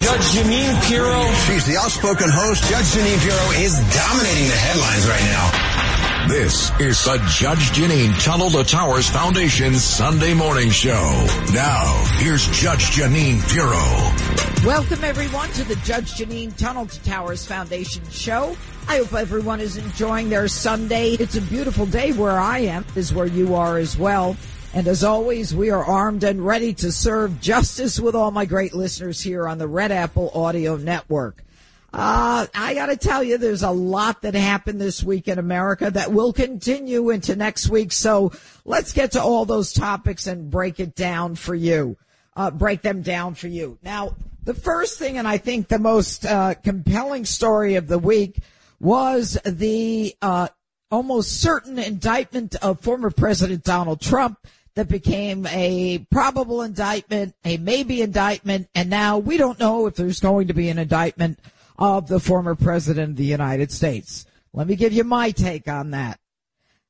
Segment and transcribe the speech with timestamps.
[0.00, 1.32] Judge Jeanine Pirro.
[1.46, 2.62] She's the outspoken host.
[2.70, 6.28] Judge Jeanine Pirro is dominating the headlines right now.
[6.28, 11.26] This is the Judge Jeanine Tunnel to Towers Foundation Sunday morning show.
[11.52, 11.86] Now,
[12.18, 14.66] here's Judge Jeanine Pirro.
[14.66, 18.56] Welcome everyone to the Judge Jeanine Tunnel to Towers Foundation show.
[18.86, 21.14] I hope everyone is enjoying their Sunday.
[21.14, 24.36] It's a beautiful day where I am, is where you are as well.
[24.74, 28.74] And as always, we are armed and ready to serve justice with all my great
[28.74, 31.44] listeners here on the Red Apple Audio Network.
[31.92, 36.12] Uh, I gotta tell you, there's a lot that happened this week in America that
[36.12, 37.92] will continue into next week.
[37.92, 38.32] So
[38.64, 41.96] let's get to all those topics and break it down for you.
[42.34, 43.78] Uh, break them down for you.
[43.80, 48.40] Now, the first thing, and I think the most, uh, compelling story of the week
[48.80, 50.48] was the, uh,
[50.90, 54.38] almost certain indictment of former President Donald Trump
[54.74, 60.20] that became a probable indictment, a maybe indictment, and now we don't know if there's
[60.20, 61.38] going to be an indictment
[61.78, 64.26] of the former president of the United States.
[64.52, 66.18] Let me give you my take on that.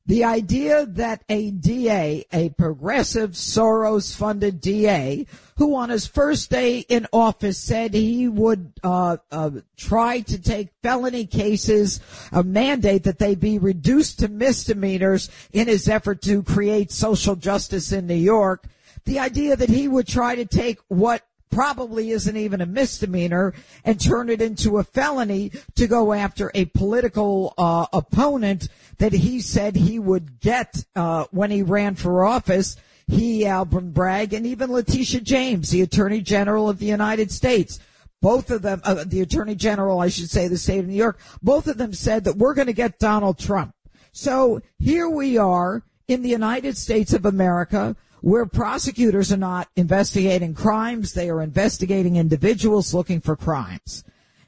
[0.06, 6.80] The idea that a DA, a progressive Soros funded DA, who on his first day
[6.80, 12.00] in office said he would uh, uh, try to take felony cases,
[12.33, 17.91] a mandate that they be reduced to misdemeanors in his effort to create social justice
[17.91, 18.66] in New York.
[19.06, 24.00] The idea that he would try to take what probably isn't even a misdemeanor and
[24.00, 29.76] turn it into a felony to go after a political uh, opponent that he said
[29.76, 32.77] he would get uh, when he ran for office.
[33.06, 37.78] He, Alvin Bragg, and even Letitia James, the Attorney General of the United States.
[38.22, 41.20] Both of them, uh, the Attorney General, I should say, the state of New York,
[41.42, 43.74] both of them said that we're going to get Donald Trump.
[44.12, 50.55] So here we are in the United States of America where prosecutors are not investigating
[50.55, 54.02] crimes, they are investigating individuals looking for crimes.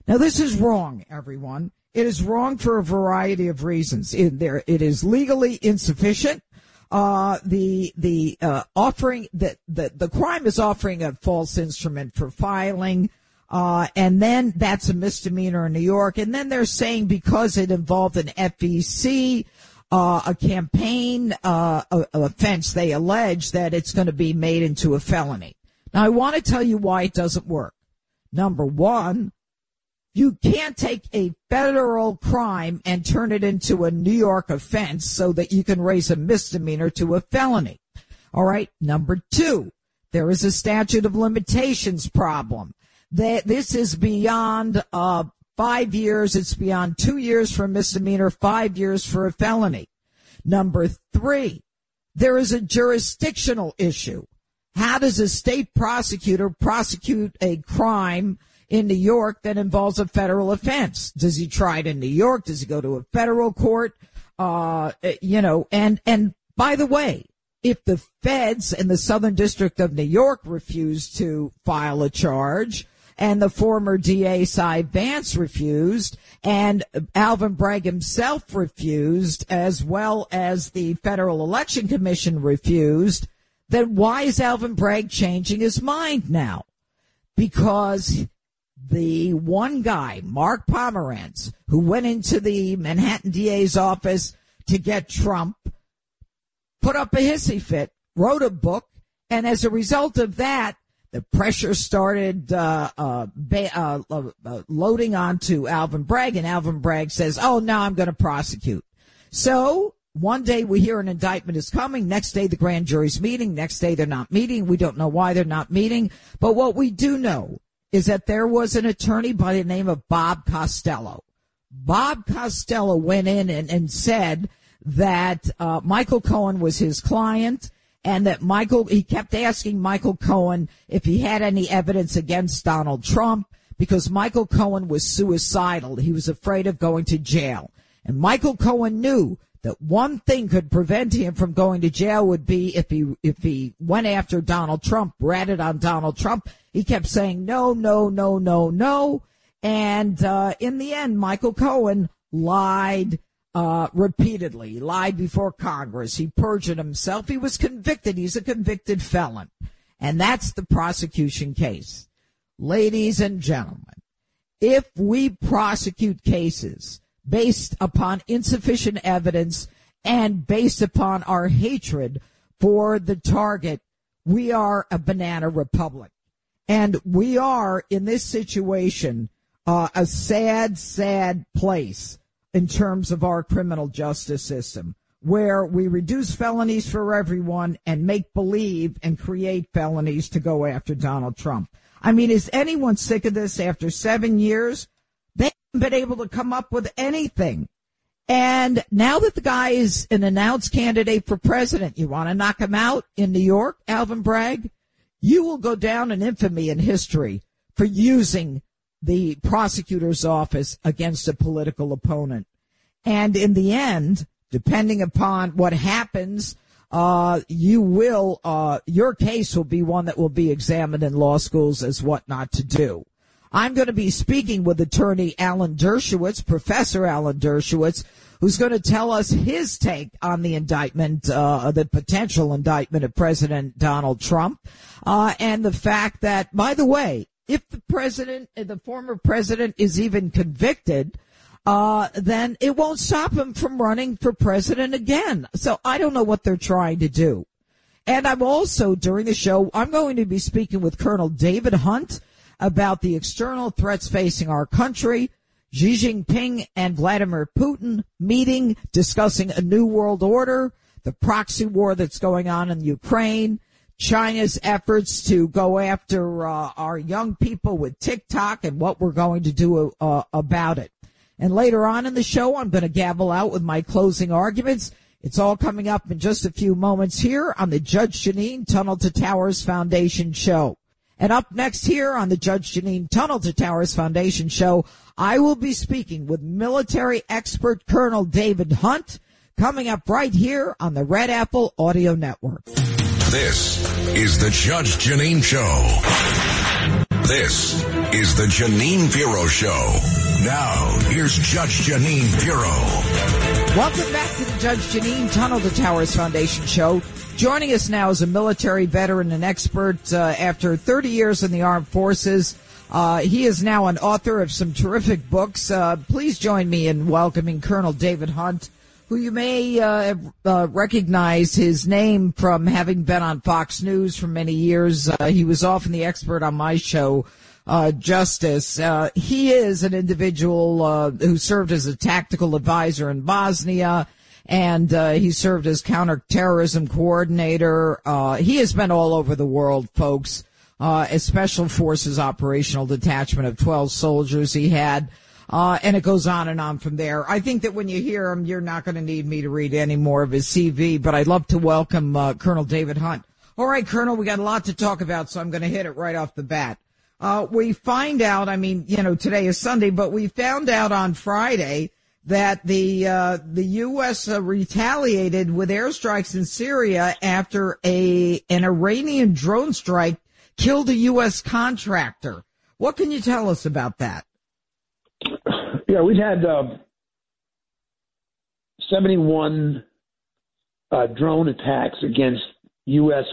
[0.08, 1.72] Now this is wrong, everyone.
[1.92, 4.14] It is wrong for a variety of reasons.
[4.14, 6.42] It, there, it is legally insufficient.
[6.90, 12.30] Uh, the the uh, offering that the the crime is offering a false instrument for
[12.30, 13.10] filing.
[13.50, 16.16] Uh, and then that's a misdemeanor in New York.
[16.16, 19.44] And then they're saying because it involved an FEC
[19.90, 21.82] uh, a campaign uh,
[22.12, 25.56] offense, they allege that it's going to be made into a felony.
[25.94, 27.74] Now, I want to tell you why it doesn't work.
[28.32, 29.32] Number one,
[30.14, 35.32] you can't take a federal crime and turn it into a New York offense so
[35.34, 37.80] that you can raise a misdemeanor to a felony.
[38.32, 38.70] All right.
[38.80, 39.72] Number two,
[40.12, 42.74] there is a statute of limitations problem.
[43.12, 45.24] That this is beyond uh,
[45.56, 46.36] five years.
[46.36, 49.88] It's beyond two years for a misdemeanor, five years for a felony.
[50.44, 51.62] Number three,
[52.14, 54.24] there is a jurisdictional issue.
[54.74, 60.52] How does a state prosecutor prosecute a crime in New York that involves a federal
[60.52, 61.12] offense?
[61.12, 62.44] Does he try it in New York?
[62.44, 63.94] Does he go to a federal court?
[64.38, 64.92] Uh,
[65.22, 67.24] you know, and, and by the way,
[67.62, 72.86] if the feds in the Southern District of New York refuse to file a charge,
[73.18, 76.84] and the former DA Cy Vance refused, and
[77.14, 83.26] Alvin Bragg himself refused, as well as the Federal Election Commission refused,
[83.68, 86.64] then why is Alvin Bragg changing his mind now?
[87.36, 88.26] Because
[88.88, 95.56] the one guy, Mark Pomerantz, who went into the Manhattan DA's office to get Trump,
[96.80, 98.86] put up a hissy fit, wrote a book,
[99.28, 100.76] and as a result of that,
[101.16, 107.10] the pressure started uh, uh, ba- uh, uh, loading onto Alvin Bragg, and Alvin Bragg
[107.10, 108.84] says, "Oh, now I'm going to prosecute."
[109.30, 112.06] So one day we hear an indictment is coming.
[112.06, 113.54] Next day the grand jury's meeting.
[113.54, 114.66] Next day they're not meeting.
[114.66, 116.10] We don't know why they're not meeting.
[116.38, 117.60] But what we do know
[117.92, 121.24] is that there was an attorney by the name of Bob Costello.
[121.70, 124.50] Bob Costello went in and, and said
[124.84, 127.70] that uh, Michael Cohen was his client
[128.06, 133.02] and that Michael, he kept asking Michael Cohen if he had any evidence against Donald
[133.02, 133.48] Trump
[133.78, 135.96] because Michael Cohen was suicidal.
[135.96, 137.72] He was afraid of going to jail.
[138.04, 142.46] And Michael Cohen knew that one thing could prevent him from going to jail would
[142.46, 146.48] be if he, if he went after Donald Trump, ratted on Donald Trump.
[146.72, 149.24] He kept saying, no, no, no, no, no.
[149.64, 153.18] And uh, in the end, Michael Cohen lied
[153.56, 154.68] uh, repeatedly.
[154.68, 156.18] He lied before Congress.
[156.18, 157.26] He perjured himself.
[157.26, 158.18] He was convicted.
[158.18, 159.48] He's a convicted felon.
[159.98, 162.06] And that's the prosecution case.
[162.58, 163.94] Ladies and gentlemen,
[164.60, 169.68] if we prosecute cases based upon insufficient evidence
[170.04, 172.20] and based upon our hatred
[172.60, 173.80] for the target,
[174.26, 176.10] we are a banana republic.
[176.68, 179.30] And we are in this situation,
[179.66, 182.18] uh, a sad, sad place
[182.56, 188.32] in terms of our criminal justice system where we reduce felonies for everyone and make
[188.32, 191.68] believe and create felonies to go after Donald Trump.
[192.00, 194.88] I mean, is anyone sick of this after seven years?
[195.34, 197.68] They haven't been able to come up with anything.
[198.26, 202.58] And now that the guy is an announced candidate for president, you want to knock
[202.58, 204.70] him out in New York, Alvin Bragg?
[205.20, 207.42] You will go down in infamy in history
[207.74, 208.62] for using
[209.06, 212.46] the prosecutor's office against a political opponent.
[213.04, 216.56] And in the end, depending upon what happens,
[216.90, 221.38] uh, you will, uh, your case will be one that will be examined in law
[221.38, 223.06] schools as what not to do.
[223.52, 228.04] I'm going to be speaking with attorney Alan Dershowitz, Professor Alan Dershowitz,
[228.40, 233.14] who's going to tell us his take on the indictment, uh, the potential indictment of
[233.14, 234.60] President Donald Trump,
[235.06, 240.00] uh, and the fact that, by the way, if the president, the former president is
[240.00, 241.18] even convicted,
[241.64, 245.48] uh, then it won't stop him from running for president again.
[245.54, 247.46] So I don't know what they're trying to do.
[248.06, 252.20] And I'm also, during the show, I'm going to be speaking with Colonel David Hunt,
[252.58, 255.30] about the external threats facing our country.
[255.72, 260.72] Xi Jinping and Vladimir Putin meeting, discussing a new world order,
[261.02, 263.60] the proxy war that's going on in Ukraine,
[263.98, 269.42] China's efforts to go after uh, our young people with TikTok and what we're going
[269.44, 270.92] to do uh, about it.
[271.38, 274.90] And later on in the show, I'm going to gavel out with my closing arguments.
[275.22, 278.96] It's all coming up in just a few moments here on the Judge Jeanine Tunnel
[278.98, 280.76] to Towers Foundation show.
[281.18, 284.84] And up next here on the Judge Jeanine Tunnel to Towers Foundation show,
[285.16, 289.18] I will be speaking with military expert Colonel David Hunt
[289.56, 292.62] coming up right here on the Red Apple Audio Network.
[293.30, 293.84] This
[294.14, 295.58] is the Judge Jeanine Show.
[297.26, 297.82] This
[298.14, 299.98] is the Jeanine Pirro Show.
[300.44, 303.76] Now, here's Judge Jeanine Pirro.
[303.76, 307.02] Welcome back to the Judge Jeanine Tunnel to Towers Foundation show.
[307.36, 311.62] Joining us now is a military veteran and expert uh, after 30 years in the
[311.62, 312.56] armed forces.
[312.92, 315.68] Uh, he is now an author of some terrific books.
[315.68, 318.70] Uh, please join me in welcoming Colonel David Hunt,
[319.08, 320.14] who you may uh,
[320.44, 325.08] uh, recognize his name from having been on Fox News for many years.
[325.08, 327.26] Uh, he was often the expert on my show.
[327.98, 328.80] Justice.
[329.16, 334.06] he is an individual who served as a tactical advisor in Bosnia
[334.48, 338.00] and uh, he served as counterterrorism coordinator.
[338.04, 340.44] Uh, he has been all over the world, folks.
[340.78, 345.08] Uh, a special forces operational detachment of 12 soldiers he had.
[345.48, 347.28] Uh, and it goes on and on from there.
[347.30, 349.74] I think that when you hear him, you're not going to need me to read
[349.74, 353.24] any more of his CV, but I'd love to welcome uh, Colonel David Hunt.
[353.56, 355.86] All right, Colonel, we got a lot to talk about, so I'm going to hit
[355.86, 356.78] it right off the bat.
[357.18, 360.92] Uh, we find out, I mean, you know, today is Sunday, but we found out
[360.92, 361.92] on Friday
[362.26, 364.28] that the uh, the U.S.
[364.28, 370.16] Uh, retaliated with airstrikes in Syria after a an Iranian drone strike
[370.58, 371.40] killed a U.S.
[371.40, 372.44] contractor.
[372.76, 374.25] What can you tell us about that?
[375.88, 376.64] Yeah, we've had uh,
[378.90, 379.84] 71
[380.90, 382.42] uh, drone attacks against
[382.86, 383.24] U.S.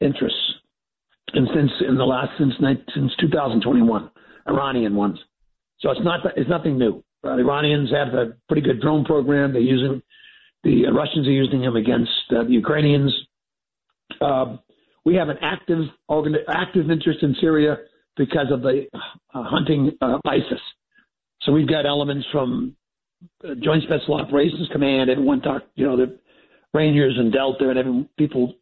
[0.00, 0.38] interests,
[1.32, 2.54] and since in the last since
[2.94, 4.10] since 2021,
[4.48, 5.18] Iranian ones.
[5.80, 7.02] So it's not it's nothing new.
[7.24, 9.52] Uh, the Iranians have a pretty good drone program.
[9.52, 10.02] They're using
[10.62, 13.14] the Russians are using them against uh, the Ukrainians.
[14.20, 14.56] Uh,
[15.04, 17.78] we have an active organ- active interest in Syria
[18.16, 18.98] because of the uh,
[19.32, 19.92] hunting
[20.26, 20.60] ISIS.
[21.42, 22.76] So we've got elements from
[23.44, 25.10] uh, Joint Special Operations Command.
[25.10, 26.18] Everyone talked, you know, the
[26.74, 28.54] Rangers and Delta and every, people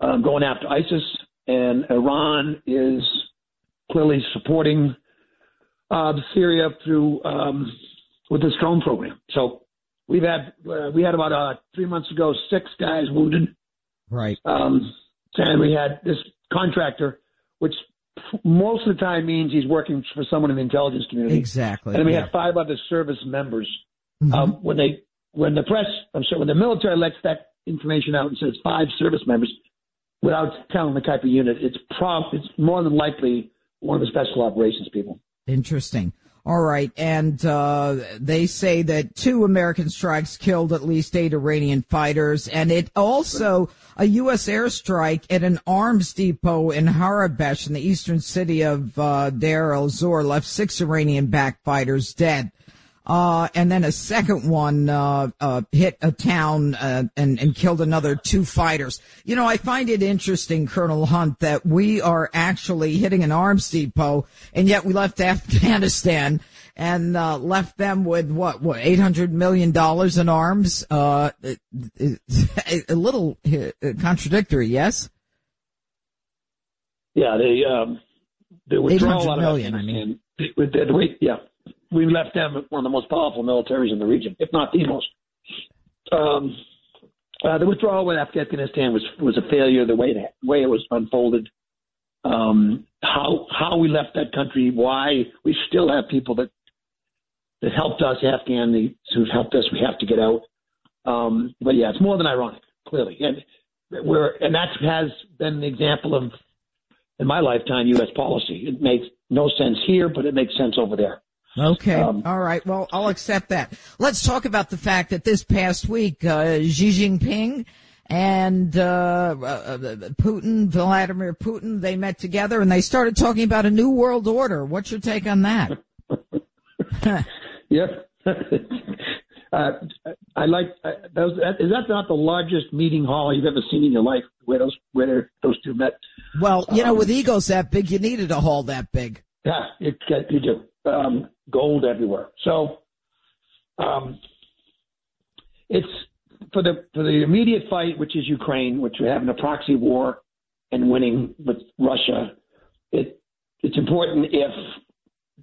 [0.00, 1.02] uh, going after ISIS.
[1.46, 3.02] And Iran is
[3.90, 4.94] clearly supporting
[5.90, 7.72] uh, Syria through um,
[8.30, 9.20] with this drone program.
[9.30, 9.62] So
[10.06, 13.54] we've had uh, we had about uh, three months ago six guys wounded.
[14.10, 14.38] Right.
[14.44, 14.94] Um,
[15.36, 16.16] and we had this
[16.52, 17.20] contractor,
[17.58, 17.74] which
[18.44, 21.38] most of the time means he's working for someone in the intelligence community.
[21.38, 21.94] Exactly.
[21.94, 22.22] And we yeah.
[22.22, 23.68] had five other service members.
[24.22, 24.34] Mm-hmm.
[24.34, 28.26] Um, when they when the press, I'm sorry, when the military lets that information out
[28.26, 29.52] and says five service members,
[30.22, 34.08] without telling the type of unit, it's prob it's more than likely one of the
[34.08, 35.20] special operations people.
[35.46, 36.12] Interesting.
[36.46, 36.90] All right.
[36.96, 42.48] And uh, they say that two American strikes killed at least eight Iranian fighters.
[42.48, 44.46] And it also, a U.S.
[44.48, 50.22] airstrike at an arms depot in Harabesh in the eastern city of uh, Deir el-Zor
[50.22, 52.50] left six Iranian backed fighters dead.
[53.08, 57.80] Uh, and then a second one, uh, uh, hit a town, uh, and, and killed
[57.80, 59.00] another two fighters.
[59.24, 63.70] You know, I find it interesting, Colonel Hunt, that we are actually hitting an arms
[63.70, 66.40] depot and yet we left Afghanistan
[66.76, 70.84] and, uh, left them with what, what, $800 million in arms?
[70.90, 71.30] Uh,
[71.98, 73.38] a little
[74.00, 75.08] contradictory, yes?
[77.14, 78.00] Yeah, they, um,
[78.68, 80.20] the withdrawal out of million, I mean.
[80.38, 81.38] They, they, yeah,
[81.90, 84.86] we left them one of the most powerful militaries in the region, if not the
[84.86, 85.06] most.
[86.12, 86.56] Um,
[87.44, 89.86] uh, the withdrawal with Afghanistan was was a failure.
[89.86, 91.48] The way that way it was unfolded,
[92.24, 96.50] um, how how we left that country, why we still have people that
[97.62, 99.64] that helped us, Afghans who've helped us.
[99.72, 100.42] We have to get out.
[101.04, 103.36] Um, but yeah, it's more than ironic, clearly, and
[104.04, 106.32] we're and that has been the example of
[107.20, 108.08] in my lifetime U.S.
[108.16, 108.64] policy.
[108.66, 111.22] It makes no sense here, but it makes sense over there.
[111.58, 111.94] Okay.
[111.94, 112.64] Um, All right.
[112.64, 113.72] Well, I'll accept that.
[113.98, 117.66] Let's talk about the fact that this past week, uh, Xi Jinping
[118.06, 119.78] and uh, uh,
[120.20, 124.64] Putin, Vladimir Putin, they met together and they started talking about a new world order.
[124.64, 125.78] What's your take on that?
[127.68, 127.86] yeah.
[129.52, 129.70] uh,
[130.36, 131.32] I like uh, those.
[131.32, 134.24] Is that not the largest meeting hall you've ever seen in your life?
[134.44, 135.98] Where those where those two met?
[136.40, 139.22] Well, you um, know, with egos that big, you needed a hall that big.
[139.44, 139.98] Yeah, it,
[140.30, 142.28] you do um, gold everywhere.
[142.44, 142.78] So
[143.78, 144.18] um,
[145.68, 145.86] it's
[146.52, 150.22] for the for the immediate fight, which is Ukraine, which we're having a proxy war
[150.72, 152.32] and winning with Russia.
[152.92, 153.20] It
[153.62, 154.50] it's important if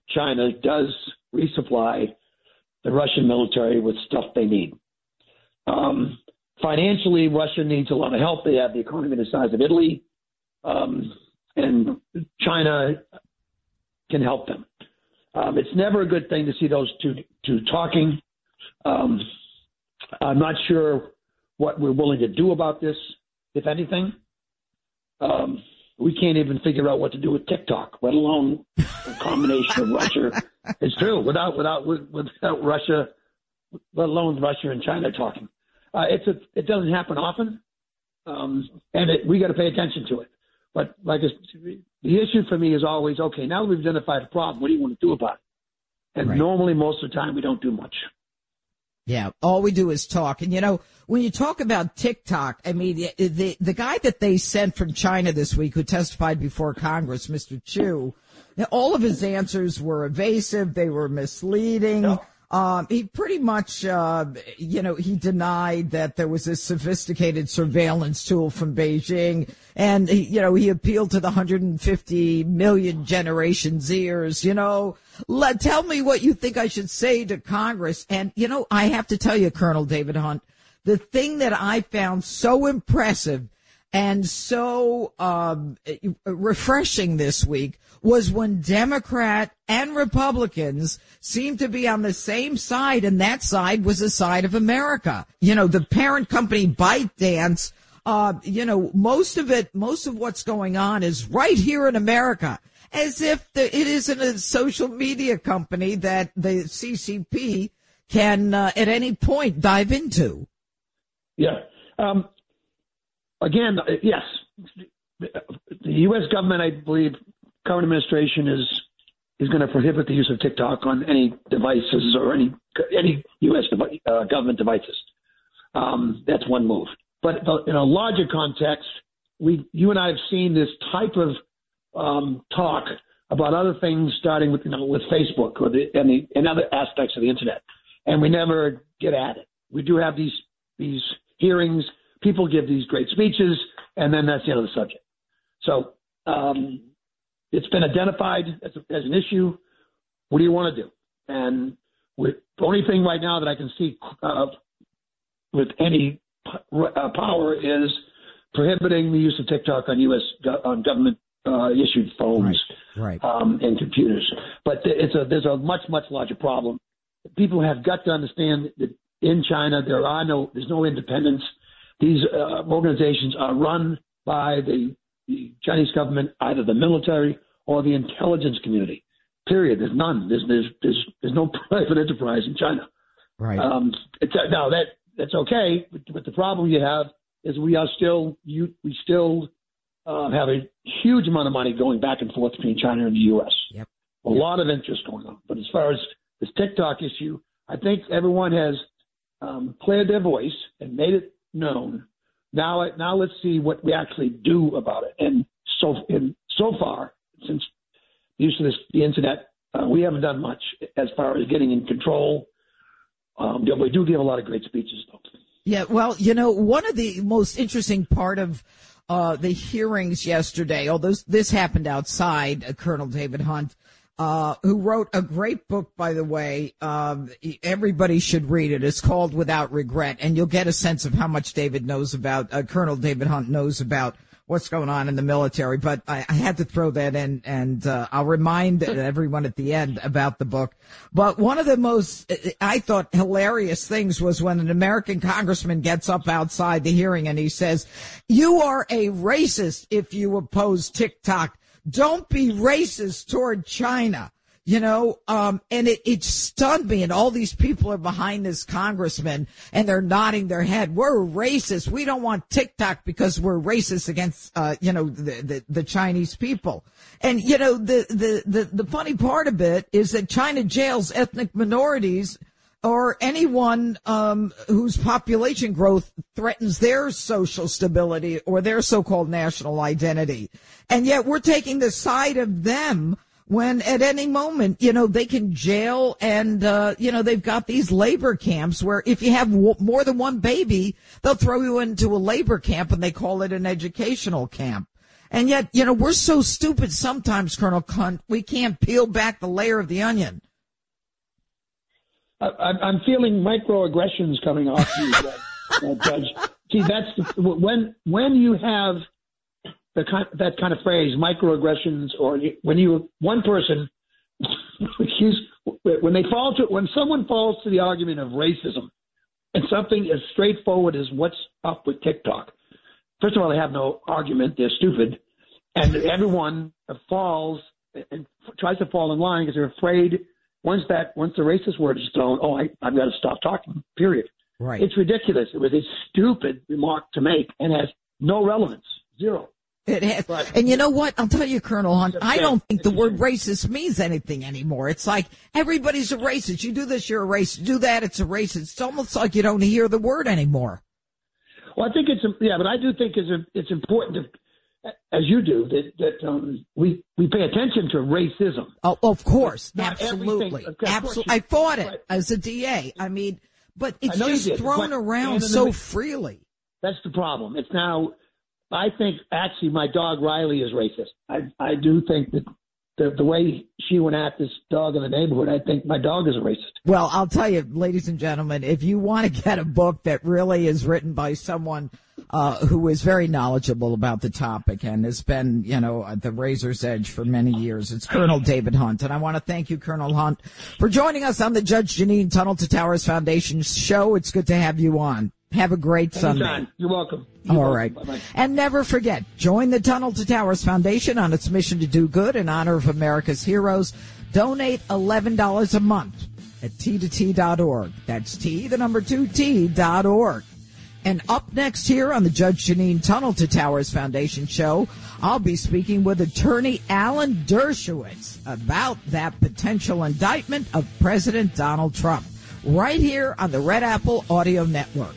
[0.10, 0.94] China does
[1.34, 2.14] resupply
[2.84, 4.74] the Russian military with stuff they need.
[5.68, 6.20] Um,
[6.62, 8.46] financially, Russia needs a lot of help.
[8.46, 10.04] They have the economy the size of Italy,
[10.64, 11.14] um,
[11.56, 11.98] and
[12.40, 13.02] China
[14.12, 14.66] can help them.
[15.36, 17.16] Um, it's never a good thing to see those two
[17.46, 18.20] two talking.
[18.86, 19.20] Um,
[20.22, 21.12] I'm not sure
[21.58, 22.96] what we're willing to do about this,
[23.54, 24.14] if anything.
[25.20, 25.62] Um,
[25.98, 29.90] we can't even figure out what to do with TikTok, let alone a combination of
[29.90, 30.32] Russia.
[30.82, 33.10] It's true without without without Russia,
[33.94, 35.48] let alone Russia and China talking.
[35.94, 37.62] Uh, it's a, it doesn't happen often,
[38.26, 40.30] um, and it, we got to pay attention to it.
[40.74, 41.22] But like
[42.06, 43.48] the issue for me is always okay.
[43.48, 46.20] Now that we've identified a problem, what do you want to do about it?
[46.20, 46.38] And right.
[46.38, 47.96] normally, most of the time, we don't do much.
[49.08, 50.42] Yeah, all we do is talk.
[50.42, 54.20] And you know, when you talk about TikTok, I mean, the, the, the guy that
[54.20, 57.62] they sent from China this week who testified before Congress, Mr.
[57.64, 58.16] Chew,
[58.72, 60.74] all of his answers were evasive.
[60.74, 62.02] They were misleading.
[62.02, 62.22] No.
[62.56, 68.24] Um, he pretty much, uh, you know, he denied that there was a sophisticated surveillance
[68.24, 69.54] tool from Beijing.
[69.76, 74.96] And, he, you know, he appealed to the 150 million Generation Zers, you know,
[75.28, 78.06] let, tell me what you think I should say to Congress.
[78.10, 80.42] And, you know, I have to tell you, Colonel David Hunt,
[80.86, 83.50] the thing that I found so impressive
[83.92, 85.76] and so um,
[86.26, 93.04] refreshing this week was when Democrat and Republicans seemed to be on the same side,
[93.04, 95.26] and that side was the side of America.
[95.42, 97.74] You know, the parent company ByteDance.
[98.06, 101.96] Uh, you know, most of it, most of what's going on is right here in
[101.96, 102.60] America,
[102.94, 107.72] as if the, it isn't a social media company that the CCP
[108.08, 110.46] can uh, at any point dive into.
[111.38, 111.62] Yeah.
[111.98, 112.30] Um,
[113.42, 114.22] again, uh, yes,
[115.20, 115.30] the
[115.82, 116.24] U.S.
[116.32, 117.14] government, I believe,
[117.66, 118.82] current administration is
[119.40, 122.54] is going to prohibit the use of TikTok on any devices or any
[122.98, 123.64] any U.S.
[123.70, 124.96] Device, uh, government devices.
[125.74, 126.88] Um, that's one move.
[127.22, 128.88] But in a larger context,
[129.40, 131.36] we you and I have seen this type of
[131.96, 132.86] um, talk
[133.30, 136.64] about other things, starting with you know with Facebook or the and, the and other
[136.74, 137.62] aspects of the internet,
[138.06, 139.48] and we never get at it.
[139.72, 140.34] We do have these
[140.78, 141.02] these
[141.38, 141.84] hearings
[142.26, 143.58] people give these great speeches,
[143.96, 145.04] and then that's the end of the subject.
[145.62, 145.94] So
[146.26, 146.82] um,
[147.52, 149.58] it's been identified as, a, as, an issue.
[150.30, 150.90] What do you want to do?
[151.28, 151.78] And
[152.18, 154.48] with, the only thing right now that I can see uh,
[155.54, 157.92] with any uh, power is
[158.54, 160.22] prohibiting the use of TikTok on U.S.
[160.44, 162.58] Go- on government uh, issued phones
[162.98, 163.24] right, right.
[163.24, 164.32] Um, and computers.
[164.64, 166.80] But it's a there's a much much larger problem.
[167.38, 171.42] People have got to understand that in China there are no there's no independence
[172.00, 174.96] these uh, organizations are run by the,
[175.28, 179.04] the Chinese government, either the military or the intelligence community.
[179.48, 179.80] Period.
[179.80, 180.28] There's none.
[180.28, 182.88] There's there's there's, there's no private enterprise in China.
[183.38, 183.60] Right.
[183.60, 184.86] Um, it's, now that
[185.18, 187.08] that's okay, but, but the problem you have
[187.44, 189.50] is we are still you we still
[190.06, 190.68] uh, have a
[191.04, 193.54] huge amount of money going back and forth between China and the U.S.
[193.72, 193.88] Yep.
[194.26, 195.38] A lot of interest going on.
[195.48, 196.00] But as far as
[196.40, 198.76] this TikTok issue, I think everyone has
[199.42, 202.06] um, cleared their voice and made it known.
[202.56, 205.14] Now, now let's see what we actually do about it.
[205.20, 205.46] And
[205.82, 207.14] so, and so far,
[207.46, 207.62] since
[208.40, 210.64] the use of this, the internet, uh, we haven't done much
[210.96, 212.48] as far as getting in control.
[213.38, 215.20] Um, we do give a lot of great speeches, though.
[215.66, 218.64] Yeah, well, you know, one of the most interesting part of
[219.10, 223.76] uh, the hearings yesterday, although this happened outside uh, Colonel David Hunt,
[224.18, 226.74] uh, who wrote a great book, by the way.
[226.82, 227.30] Um,
[227.64, 228.84] everybody should read it.
[228.84, 232.54] It's called Without Regret, and you'll get a sense of how much David knows about,
[232.54, 234.16] uh, Colonel David Hunt knows about
[234.48, 235.78] what's going on in the military.
[235.78, 239.74] But I, I had to throw that in, and uh, I'll remind everyone at the
[239.74, 240.76] end about the book.
[241.14, 242.32] But one of the most,
[242.62, 247.38] I thought, hilarious things was when an American congressman gets up outside the hearing and
[247.38, 247.86] he says,
[248.30, 251.58] "You are a racist if you oppose TikTok.
[251.88, 254.32] Don't be racist toward China."
[254.66, 257.04] you know, um, and it, it stunned me.
[257.04, 260.96] And all these people are behind this congressman and they're nodding their head.
[260.96, 261.88] We're racist.
[261.88, 266.36] We don't want TikTok because we're racist against, uh, you know, the, the, the Chinese
[266.36, 266.84] people.
[267.22, 271.12] And, you know, the, the, the, the funny part of it is that China jails
[271.12, 272.40] ethnic minorities
[272.86, 280.52] or anyone um, whose population growth threatens their social stability or their so-called national identity.
[280.88, 285.26] And yet we're taking the side of them when at any moment, you know, they
[285.26, 289.52] can jail and, uh, you know, they've got these labor camps where if you have
[289.52, 293.42] w- more than one baby, they'll throw you into a labor camp and they call
[293.42, 294.88] it an educational camp.
[295.32, 299.48] And yet, you know, we're so stupid sometimes, Colonel Hunt, we can't peel back the
[299.48, 300.42] layer of the onion.
[302.60, 305.14] I, I'm feeling microaggressions coming off you,
[305.90, 306.26] uh, Judge.
[306.72, 308.98] See, that's the, when when you have
[309.96, 313.90] the kind, that kind of phrase, microaggressions, or when you one person,
[315.00, 315.40] excuse,
[315.84, 318.90] when they fall to when someone falls to the argument of racism,
[319.54, 322.52] and something as straightforward as what's up with TikTok.
[323.22, 325.20] First of all, they have no argument; they're stupid,
[325.76, 326.74] and everyone
[327.08, 327.62] falls
[328.12, 328.26] and
[328.60, 330.26] tries to fall in line because they're afraid.
[330.66, 333.84] Once that once the racist word is thrown, oh, I, I've got to stop talking.
[333.98, 334.26] Period.
[334.60, 334.82] Right.
[334.82, 335.48] It's ridiculous.
[335.54, 337.88] It was a stupid remark to make and has
[338.20, 338.84] no relevance.
[339.20, 339.50] Zero.
[339.86, 340.26] It has.
[340.26, 341.14] But, and you know what?
[341.20, 344.90] I'll tell you, Colonel Hunt, I don't think the word racist means anything anymore.
[344.90, 346.64] It's like everybody's a racist.
[346.64, 347.64] You do this, you're a racist.
[347.64, 348.64] Do that, it's a racist.
[348.64, 350.82] It's almost like you don't hear the word anymore.
[351.78, 354.40] Well, I think it's, yeah, but I do think it's, it's important to,
[355.12, 358.68] as you do, that, that um, we, we pay attention to racism.
[358.84, 359.72] Oh, of course.
[359.78, 360.66] Absolutely.
[360.86, 361.34] Absolutely.
[361.34, 362.00] I fought it right.
[362.10, 362.94] as a DA.
[363.00, 363.40] I mean,
[363.76, 366.42] but it's just thrown around so freely.
[366.82, 367.56] That's the problem.
[367.56, 368.14] It's now
[368.72, 371.12] I think actually my dog Riley is racist.
[371.30, 372.46] I I do think that
[372.98, 376.28] the the way she went at this dog in the neighborhood, I think my dog
[376.28, 376.74] is a racist.
[376.86, 380.24] Well, I'll tell you, ladies and gentlemen, if you want to get a book that
[380.24, 381.92] really is written by someone
[382.32, 386.32] uh, who is very knowledgeable about the topic and has been, you know, at the
[386.32, 389.04] razor's edge for many years, it's Colonel David Hunt.
[389.04, 390.42] And I want to thank you, Colonel Hunt,
[390.80, 394.16] for joining us on the Judge Jeanine Tunnel to Towers Foundation show.
[394.16, 395.32] It's good to have you on.
[395.52, 396.38] Have a great Anytime.
[396.40, 396.72] Sunday.
[396.78, 397.26] You're welcome.
[397.44, 397.78] You're All welcome.
[397.78, 397.94] right.
[397.94, 398.20] Bye-bye.
[398.34, 402.36] And never forget, join the Tunnel to Towers Foundation on its mission to do good
[402.36, 403.94] in honor of America's heroes.
[404.34, 406.28] Donate $11 a month
[406.62, 407.92] at t2t.org.
[408.06, 410.44] That's T, the number two, T.org.
[411.06, 414.88] And up next here on the Judge Jeanine Tunnel to Towers Foundation show,
[415.22, 422.26] I'll be speaking with attorney Alan Dershowitz about that potential indictment of President Donald Trump
[422.64, 425.16] right here on the Red Apple Audio Network.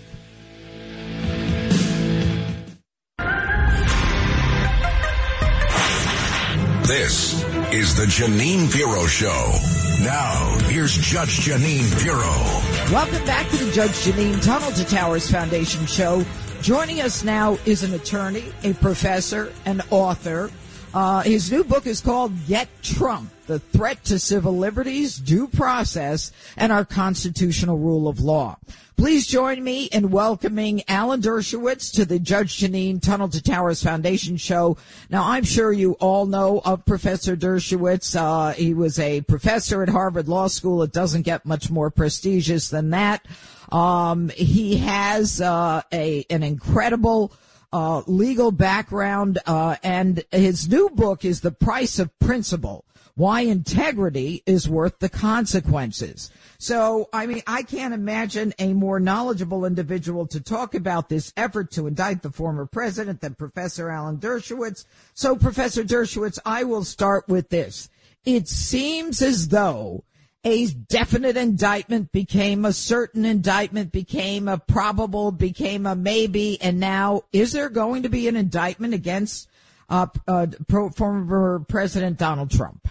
[6.87, 9.78] This is the Jeanine Pirro Show.
[10.01, 12.93] Now, here's Judge Jeanine Pirro.
[12.93, 16.25] Welcome back to the Judge Jeanine Tunnel to Towers Foundation Show.
[16.63, 20.53] Joining us now is an attorney, a professor, an author.
[20.95, 26.31] Uh, his new book is called Get Trump the threat to civil liberties, due process,
[26.57, 28.59] and our constitutional rule of law.
[28.97, 34.37] Please join me in welcoming Alan Dershowitz to the Judge Jeanine Tunnel to Towers Foundation
[34.37, 34.77] show.
[35.09, 38.17] Now, I'm sure you all know of Professor Dershowitz.
[38.17, 40.83] Uh, he was a professor at Harvard Law School.
[40.83, 43.25] It doesn't get much more prestigious than that.
[43.71, 47.33] Um, he has uh, a an incredible
[47.73, 52.85] uh, legal background, uh, and his new book is The Price of Principle
[53.19, 56.31] why integrity is worth the consequences.
[56.59, 61.73] So, I mean, I can't imagine a more knowledgeable individual to talk about this effort
[61.73, 64.85] to indict the former president than Professor Alan Dershowitz.
[65.15, 67.91] So, Professor Dershowitz, I will start with this.
[68.25, 70.05] It seems as though
[70.45, 77.23] a definite indictment became a certain indictment, became a probable, became a maybe, and now
[77.33, 79.49] is there going to be an indictment against
[79.89, 82.89] uh, uh, pro, former President Donald Trump?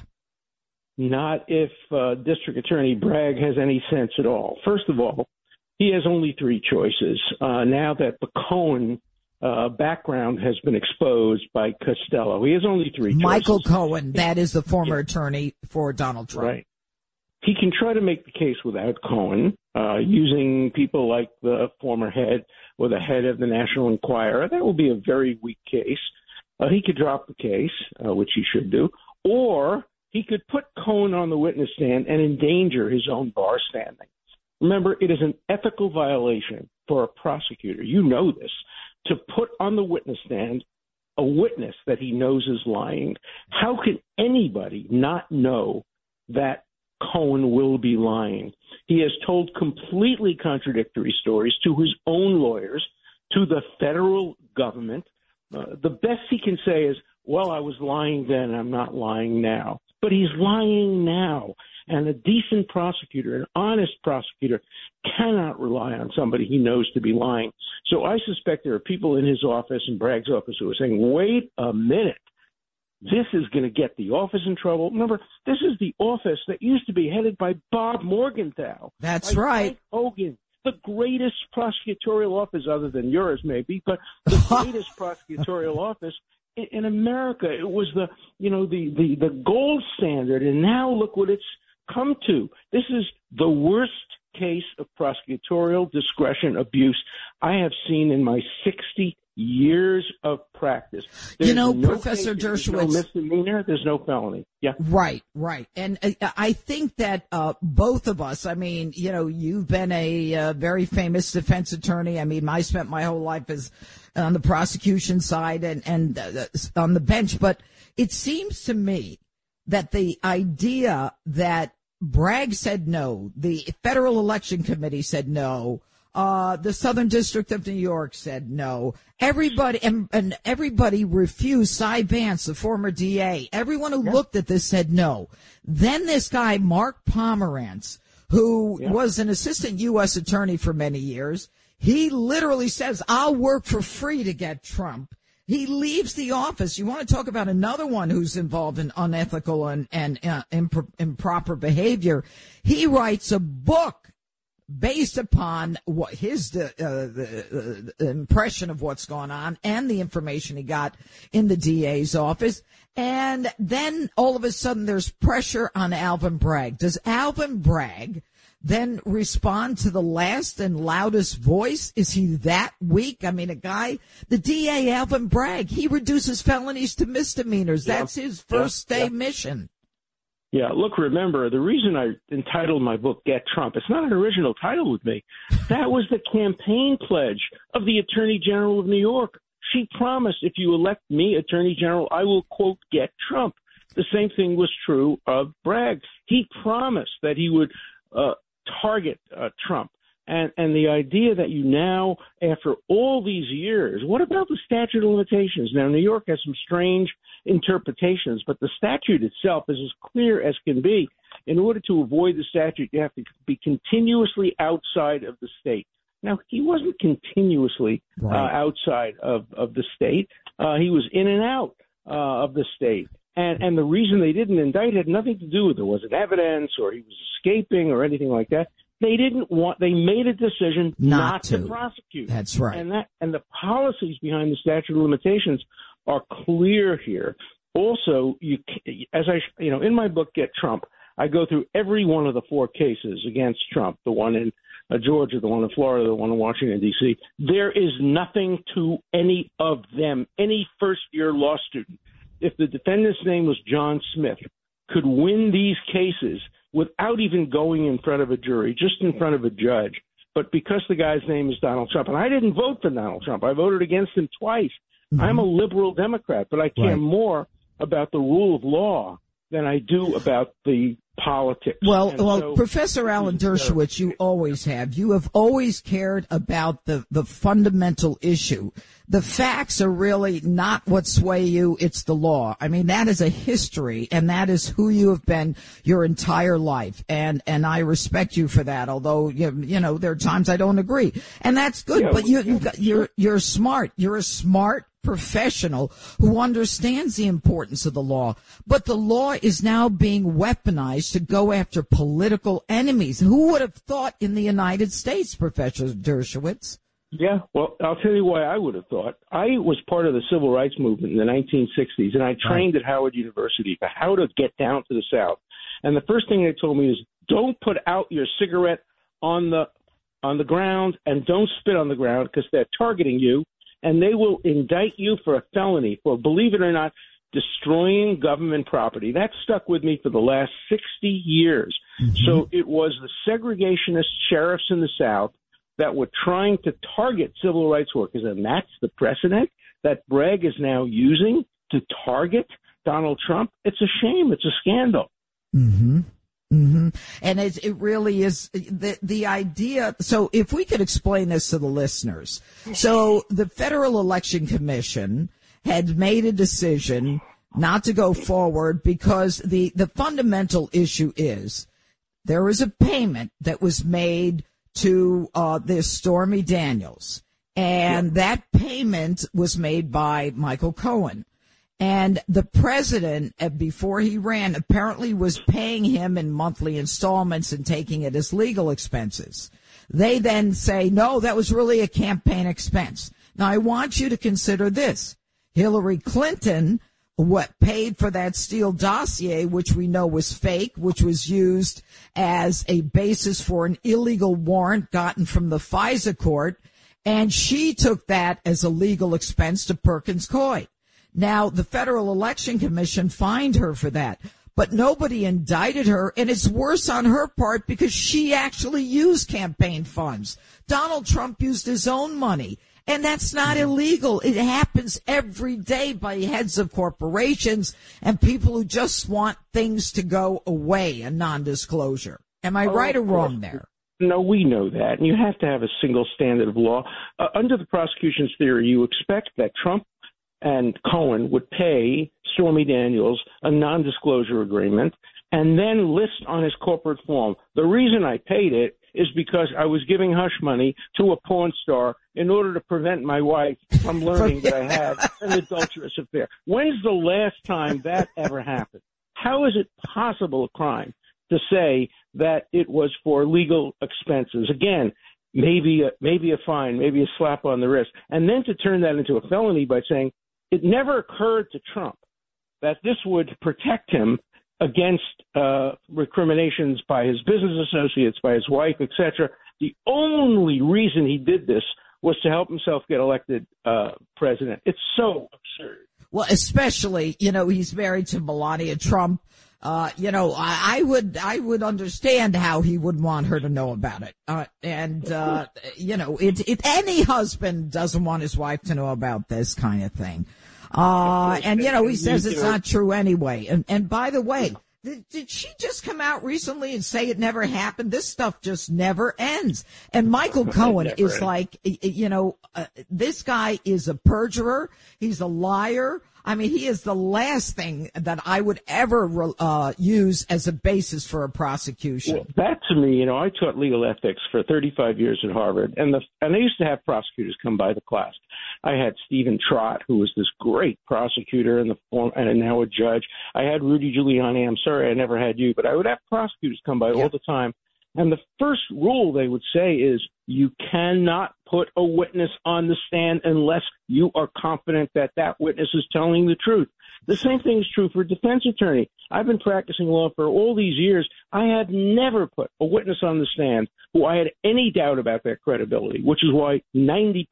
[0.98, 4.58] Not if uh, District Attorney Bragg has any sense at all.
[4.66, 5.28] First of all,
[5.78, 7.22] he has only three choices.
[7.40, 9.00] Uh, now that the Cohen
[9.42, 13.72] uh, background has been exposed by Costello, he has only three Michael choices.
[13.72, 15.02] Cohen, that is the former yeah.
[15.02, 16.48] attorney for Donald Trump.
[16.48, 16.68] Right.
[17.44, 22.10] He can try to make the case without Cohen, uh, using people like the former
[22.10, 22.44] head
[22.80, 24.50] or the head of the National Enquirer.
[24.50, 26.00] That will be a very weak case.
[26.60, 27.70] Uh, he could drop the case,
[28.04, 28.90] uh, which he should do,
[29.24, 29.86] or
[30.18, 34.08] he could put Cohen on the witness stand and endanger his own bar standing.
[34.60, 38.50] Remember, it is an ethical violation for a prosecutor, you know this,
[39.06, 40.64] to put on the witness stand
[41.20, 43.16] a witness that he knows is lying.
[43.50, 45.86] How can anybody not know
[46.30, 46.66] that
[47.14, 48.52] Cohen will be lying?
[48.88, 52.84] He has told completely contradictory stories to his own lawyers,
[53.34, 55.06] to the federal government.
[55.56, 59.42] Uh, the best he can say is, well, I was lying then, I'm not lying
[59.42, 61.54] now but he's lying now.
[61.90, 64.62] And a decent prosecutor, an honest prosecutor,
[65.18, 67.52] cannot rely on somebody he knows to be lying.
[67.88, 71.12] So I suspect there are people in his office and Bragg's office who are saying,
[71.12, 72.22] wait a minute.
[73.02, 74.92] This is going to get the office in trouble.
[74.92, 78.90] Remember, this is the office that used to be headed by Bob Morgenthau.
[79.02, 79.78] That's right.
[79.92, 86.16] Hogan, the greatest prosecutorial office, other than yours, maybe, but the greatest prosecutorial office
[86.72, 88.08] in America, it was the
[88.40, 91.44] you know the the the gold standard, and now look what it's
[91.94, 92.50] come to.
[92.72, 93.06] This is
[93.38, 93.92] the worst
[94.38, 97.02] case of prosecutorial discretion abuse
[97.42, 101.06] I have seen in my 60 years of practice.
[101.38, 102.72] There's you know, no Professor case, Dershowitz.
[102.72, 103.64] There's no misdemeanor.
[103.66, 104.46] There's no felony.
[104.62, 104.74] Yeah.
[104.80, 105.68] Right, right.
[105.76, 109.92] And uh, I think that uh, both of us, I mean, you know, you've been
[109.92, 112.20] a uh, very famous defense attorney.
[112.20, 113.72] I mean, I spent my whole life as
[114.16, 116.46] on the prosecution side and, and uh,
[116.76, 117.62] on the bench, but
[117.96, 119.20] it seems to me
[119.68, 125.82] that the idea that Bragg said no, the Federal Election Committee said no,
[126.18, 128.96] uh, the Southern District of New York said no.
[129.20, 131.76] Everybody and, and everybody refused.
[131.76, 134.14] Cy Vance, the former DA, everyone who yeah.
[134.14, 135.30] looked at this said no.
[135.64, 138.00] Then this guy, Mark Pomerantz,
[138.32, 138.90] who yeah.
[138.90, 140.16] was an assistant U.S.
[140.16, 145.14] attorney for many years, he literally says, I'll work for free to get Trump.
[145.46, 146.80] He leaves the office.
[146.80, 150.42] You want to talk about another one who's involved in unethical and, and uh,
[150.98, 152.24] improper behavior.
[152.64, 154.08] He writes a book
[154.68, 160.58] based upon what his uh, the, uh, impression of what's going on and the information
[160.58, 160.96] he got
[161.32, 162.62] in the DA's office.
[162.96, 166.78] And then all of a sudden there's pressure on Alvin Bragg.
[166.78, 168.24] Does Alvin Bragg
[168.62, 171.94] then respond to the last and loudest voice?
[171.96, 173.24] Is he that weak?
[173.24, 174.00] I mean, a guy,
[174.30, 177.86] the DA Alvin Bragg, he reduces felonies to misdemeanors.
[177.86, 179.70] That's his first day mission.
[180.52, 184.54] Yeah, look, remember, the reason I entitled my book Get Trump, it's not an original
[184.54, 185.24] title with me.
[185.70, 187.42] That was the campaign pledge
[187.74, 189.40] of the Attorney General of New York.
[189.74, 193.56] She promised, if you elect me Attorney General, I will, quote, get Trump.
[193.96, 196.00] The same thing was true of Bragg.
[196.28, 197.72] He promised that he would
[198.16, 198.36] uh,
[198.82, 199.92] target uh, Trump.
[200.28, 205.04] And, and the idea that you now, after all these years, what about the statute
[205.04, 205.72] of limitations?
[205.74, 207.10] Now, New York has some strange
[207.46, 211.08] interpretations, but the statute itself is as clear as can be.
[211.46, 215.88] In order to avoid the statute, you have to be continuously outside of the state.
[216.24, 218.36] Now, he wasn't continuously uh, right.
[218.36, 220.30] uh, outside of, of the state.
[220.60, 223.08] Uh, he was in and out uh, of the state.
[223.38, 225.84] And, and the reason they didn't indict had nothing to do with it.
[225.84, 228.68] wasn't evidence or he was escaping or anything like that.
[229.00, 229.80] They didn't want.
[229.80, 231.58] They made a decision not, not to.
[231.60, 231.68] to.
[231.68, 232.28] prosecute.
[232.28, 232.78] That's right.
[232.78, 235.64] And that and the policies behind the statute of limitations
[236.08, 237.36] are clear here.
[237.76, 238.58] Also, you
[239.14, 240.84] as I you know in my book Get Trump,
[241.18, 244.00] I go through every one of the four cases against Trump.
[244.04, 244.52] The one in
[244.90, 247.18] uh, Georgia, the one in Florida, the one in Washington D.C.
[247.40, 250.26] There is nothing to any of them.
[250.40, 252.00] Any first year law student,
[252.42, 254.38] if the defendant's name was John Smith,
[254.90, 256.40] could win these cases
[256.78, 259.96] without even going in front of a jury, just in front of a judge.
[260.36, 263.44] But because the guy's name is Donald Trump, and I didn't vote for Donald Trump,
[263.44, 264.70] I voted against him twice.
[265.12, 265.24] Mm-hmm.
[265.24, 266.96] I'm a liberal Democrat, but I care right.
[266.96, 267.48] more
[267.80, 269.18] about the rule of law
[269.50, 271.80] than I do about the politics.
[271.86, 274.94] Well, And well, so- Professor Alan Dershowitz, you always have.
[274.94, 278.72] You have always cared about the, the fundamental issue.
[279.10, 282.58] The facts are really not what sway you, it's the law.
[282.60, 286.58] I mean, that is a history and that is who you have been your entire
[286.58, 287.04] life.
[287.08, 290.58] And, and I respect you for that, although, you, you know, there are times I
[290.58, 291.14] don't agree.
[291.42, 293.92] And that's good, Yeah, but you, you've got, you're, you're smart.
[293.96, 295.90] You're a smart professional
[296.20, 298.36] who understands the importance of the law.
[298.68, 303.22] But the law is now being weaponized to go after political enemies.
[303.22, 306.80] Who would have thought in the United States, Professor Dershowitz?
[307.12, 309.16] Yeah, well, I'll tell you why I would have thought.
[309.32, 312.84] I was part of the civil rights movement in the 1960s, and I trained at
[312.84, 315.40] Howard University for how to get down to the South.
[315.84, 316.98] And the first thing they told me is,
[317.30, 318.80] don't put out your cigarette
[319.22, 319.66] on the
[320.24, 323.46] on the ground, and don't spit on the ground because they're targeting you,
[323.84, 326.94] and they will indict you for a felony for, believe it or not,
[327.34, 329.12] destroying government property.
[329.12, 331.78] That stuck with me for the last 60 years.
[332.26, 335.32] So it was the segregationist sheriffs in the South
[335.78, 339.50] that were trying to target civil rights workers, and that's the precedent
[339.84, 342.48] that Bragg is now using to target
[342.86, 343.52] Donald Trump.
[343.66, 344.32] It's a shame.
[344.32, 345.12] It's a scandal.
[345.56, 346.02] Mm-hmm.
[346.54, 346.90] Mm-hmm.
[347.22, 349.96] And it, it really is the, the idea.
[350.00, 352.42] So if we could explain this to the listeners.
[352.74, 355.30] So the Federal Election Commission
[355.66, 357.20] had made a decision
[357.56, 361.68] not to go forward because the, the fundamental issue is
[362.24, 364.44] there was a payment that was made
[364.76, 367.24] to uh, this Stormy Daniels,
[367.56, 371.26] and that payment was made by Michael Cohen.
[371.80, 377.66] And the president, uh, before he ran, apparently was paying him in monthly installments and
[377.66, 379.52] taking it as legal expenses.
[379.90, 383.12] They then say, no, that was really a campaign expense.
[383.36, 385.16] Now I want you to consider this.
[385.54, 386.80] Hillary Clinton,
[387.16, 391.84] what paid for that Steele dossier, which we know was fake, which was used
[392.16, 396.60] as a basis for an illegal warrant gotten from the FISA court.
[397.06, 400.68] And she took that as a legal expense to Perkins Coie.
[401.20, 404.22] Now, the Federal Election Commission fined her for that,
[404.56, 409.84] but nobody indicted her, and it's worse on her part because she actually used campaign
[409.84, 410.38] funds.
[410.68, 414.20] Donald Trump used his own money, and that's not illegal.
[414.20, 420.04] It happens every day by heads of corporations and people who just want things to
[420.04, 422.20] go away, a non-disclosure.
[422.44, 423.66] Am I Oh, right or wrong there?
[424.00, 426.84] No, we know that, and you have to have a single standard of law.
[427.18, 429.84] Uh, under the prosecution's theory, you expect that Trump
[430.42, 434.94] and Cohen would pay Stormy Daniels a non-disclosure agreement
[435.32, 439.66] and then list on his corporate form, the reason I paid it is because I
[439.66, 444.00] was giving hush money to a porn star in order to prevent my wife from
[444.04, 446.28] learning that I had an adulterous affair.
[446.46, 448.82] When's the last time that ever happened?
[449.14, 450.94] How is it possible a crime
[451.30, 454.50] to say that it was for legal expenses?
[454.50, 454.94] Again,
[455.34, 458.82] maybe a, maybe a fine, maybe a slap on the wrist, and then to turn
[458.82, 460.12] that into a felony by saying
[460.52, 461.98] it never occurred to Trump
[462.62, 464.18] that this would protect him
[464.60, 465.04] against
[465.36, 469.30] uh, recriminations by his business associates, by his wife, etc.
[469.60, 471.64] The only reason he did this
[472.02, 474.62] was to help himself get elected uh, president.
[474.66, 475.80] It's so absurd.
[476.12, 479.22] Well, especially, you know, he's married to Melania Trump.
[479.62, 483.50] Uh, you know, I, I would, I would understand how he would want her to
[483.50, 484.14] know about it.
[484.28, 488.90] Uh, and, uh, you know, it, it, any husband doesn't want his wife to know
[488.90, 490.26] about this kind of thing.
[490.72, 493.48] Uh, and you know, he says it's not true anyway.
[493.48, 497.18] And, and by the way, did, did she just come out recently and say it
[497.18, 497.92] never happened?
[497.92, 499.66] This stuff just never ends.
[499.92, 504.70] And Michael Cohen is like, you know, uh, this guy is a perjurer.
[505.00, 506.02] He's a liar.
[506.28, 510.52] I mean, he is the last thing that I would ever uh, use as a
[510.52, 512.16] basis for a prosecution.
[512.16, 515.74] Well, that to me, you know, I taught legal ethics for 35 years at Harvard,
[515.78, 518.14] and the and I used to have prosecutors come by the class.
[518.66, 522.66] I had Stephen Trott, who was this great prosecutor and the form, and now a
[522.66, 523.04] judge.
[523.34, 524.46] I had Rudy Giuliani.
[524.46, 527.20] I'm sorry I never had you, but I would have prosecutors come by all the
[527.26, 527.54] time.
[527.98, 532.76] And the first rule they would say is you cannot put a witness on the
[532.88, 536.70] stand unless you are confident that that witness is telling the truth.
[537.08, 538.90] The same thing is true for a defense attorney.
[539.10, 541.10] I've been practicing law for all these years.
[541.32, 545.24] I had never put a witness on the stand who I had any doubt about
[545.24, 547.26] their credibility, which is why 90%